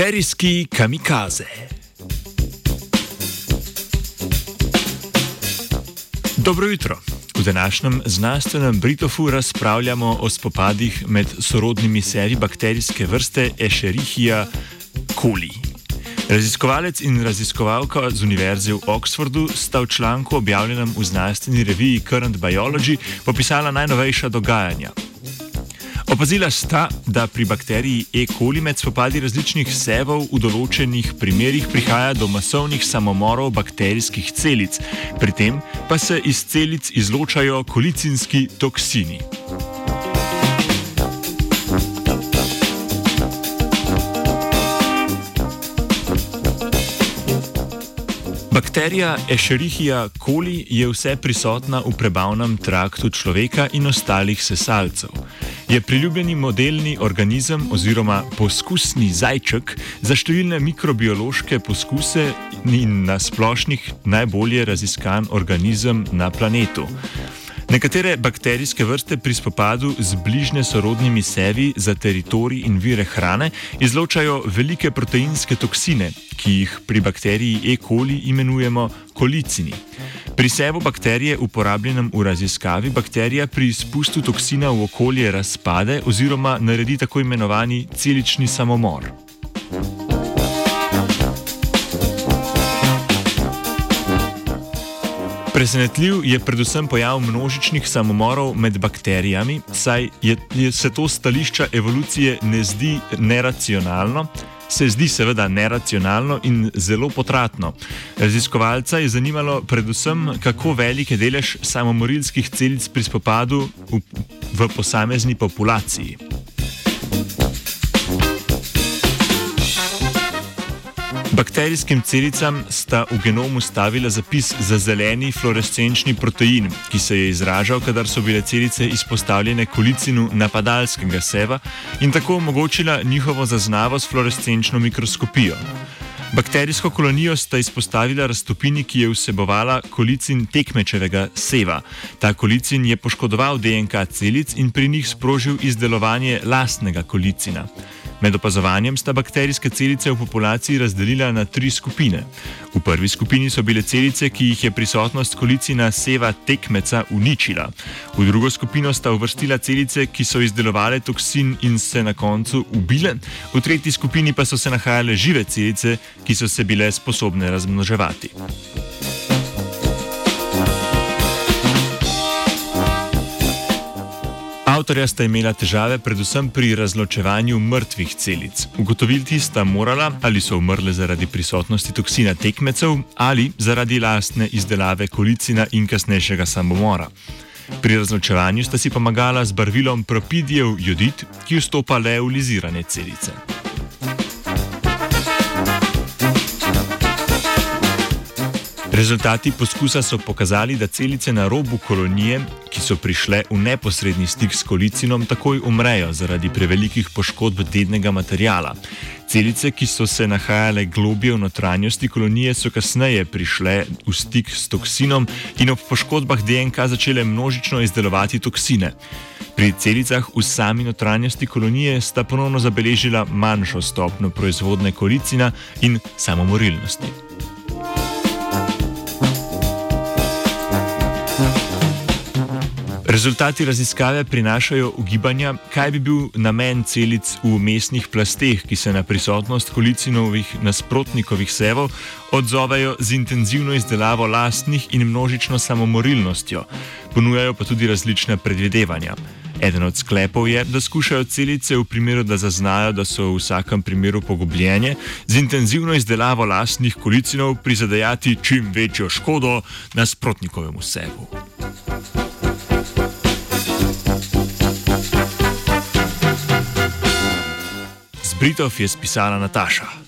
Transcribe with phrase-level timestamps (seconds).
[0.00, 1.44] Bakterijski kamikaze.
[6.36, 6.98] Dobro jutro.
[7.38, 14.46] V današnjem znanstvenem Britofu razpravljamo o spopadih med sorodnimi seri bakterijske vrste Escherichia
[15.20, 15.50] coli.
[16.28, 22.36] Raziskovalec in raziskovalka z Univerze v Oxfordu sta v članku objavljenem v znanstveni reviji Current
[22.36, 25.09] Biology popisala najnovejša dogajanja.
[26.10, 28.26] Opazila sta, da pri bakteriji E.
[28.26, 34.80] coli med spopadi različnih sevov v določenih primerjih prihaja do masovnih samomorov bakterijskih celic,
[35.22, 39.20] pri tem pa se iz celic izločajo kolicinski toksini.
[48.50, 55.14] Bakterija Escherichia coli je vse prisotna v prebavnem traktu človeka in ostalih sesalcev
[55.70, 62.24] je priljubljeni modelni organizem oziroma poskusni zajček za številne mikrobiološke poskuse
[62.66, 66.88] in na splošnih najbolje raziskan organizem na planetu.
[67.70, 73.50] Nekatere bakterijske vrste pri spopadu z bližnje sorodnimi sevi za teritorij in vire hrane
[73.80, 77.76] izločajo velike proteinske toksine, ki jih pri bakteriji E.
[77.76, 79.72] coli imenujemo kolicini.
[80.36, 86.96] Pri sebu bakterije, uporabljenem v raziskavi, bakterija pri izpustu toksina v okolje razpade oziroma naredi
[86.96, 89.29] tako imenovani celični samomor.
[95.60, 102.38] Presenetljiv je predvsem pojav množičnih samomorov med bakterijami, saj je, je se to stališča evolucije
[102.42, 104.26] ne zdi neracionalno,
[104.68, 107.74] se zdi seveda neracionalno in zelo potratno.
[108.18, 114.00] Raziskovalca je zanimalo predvsem, kako velik je delež samomorilskih celic pri spopadu v,
[114.56, 116.29] v posamezni populaciji.
[121.40, 127.80] Bakterijskim celicam sta v genomu stavila zapis za zeleni fluorescenčni protein, ki se je izražal,
[127.80, 131.58] kadar so bile celice izpostavljene kolicinu napadalskega seva
[132.00, 135.56] in tako omogočila njihovo zaznavo s fluorescenčno mikroskopijo.
[136.32, 141.80] Bakterijsko kolonijo sta izpostavila raztopini, ki je vsebovala kolicin tekmečevega seva.
[142.18, 147.64] Ta kolicin je poškodoval DNK celic in pri njih sprožil izdelovanje lastnega kolicina.
[148.20, 152.20] Med opazovanjem sta bakterijske celice v populaciji razdelila na tri skupine.
[152.74, 157.70] V prvi skupini so bile celice, ki jih je prisotnost kolicina seva tekmeca uničila.
[158.18, 163.16] V drugo skupino sta uvrstila celice, ki so izdelovale toksin in se na koncu ubile,
[163.54, 168.30] v tretji skupini pa so se nahajale žive celice, ki so se bile sposobne razmnoževati.
[174.70, 178.68] Avtorja sta imela težave predvsem pri razločevanju mrtvih celic.
[178.78, 185.66] Ugotoviti sta morala, ali so umrle zaradi prisotnosti toksina tekmecev ali zaradi lastne izdelave kolicina
[185.72, 187.08] in kasnejšega samomora.
[187.82, 193.59] Pri razločevanju sta si pomagala z barvilom propidijev jodid, ki vstopa le v lizirane celice.
[199.00, 202.40] Rezultati poskusa so pokazali, da celice na robu kolonije,
[202.70, 208.74] ki so prišle v neposredni stik s kolicinom, takoj umrejo zaradi prevelikih poškodb dednega materijala.
[209.28, 214.68] Celice, ki so se nahajale globje v notranjosti kolonije, so kasneje prišle v stik s
[214.68, 215.26] toksinom
[215.64, 218.92] in ob poškodbah DNK začele množično izdelovati toksine.
[219.56, 227.30] Pri celicah v sami notranjosti kolonije sta ponovno zabeležila manjšo stopno proizvodne kolicina in samomorilnosti.
[233.10, 239.02] Rezultati raziskave prinašajo ugibanja, kaj bi bil namen celic v mestnih plasteh, ki se na
[239.02, 241.90] prisotnost kolicinovih nasprotnikovih sevov
[242.32, 246.62] odzovejo z intenzivno izdelavo lastnih in množično samomorilnostjo.
[247.14, 249.14] Ponujajo pa tudi različne predvidevanja.
[249.60, 253.82] Eden od sklepov je, da skušajo celice v primeru, da zaznajo, da so v vsakem
[253.82, 254.94] primeru pogubljene,
[255.26, 259.62] z intenzivno izdelavo lastnih kolicinov prizadejati čim večjo škodo
[259.94, 261.26] nasprotnikovemu sevu.
[268.40, 269.99] Britov je spisala Nataša.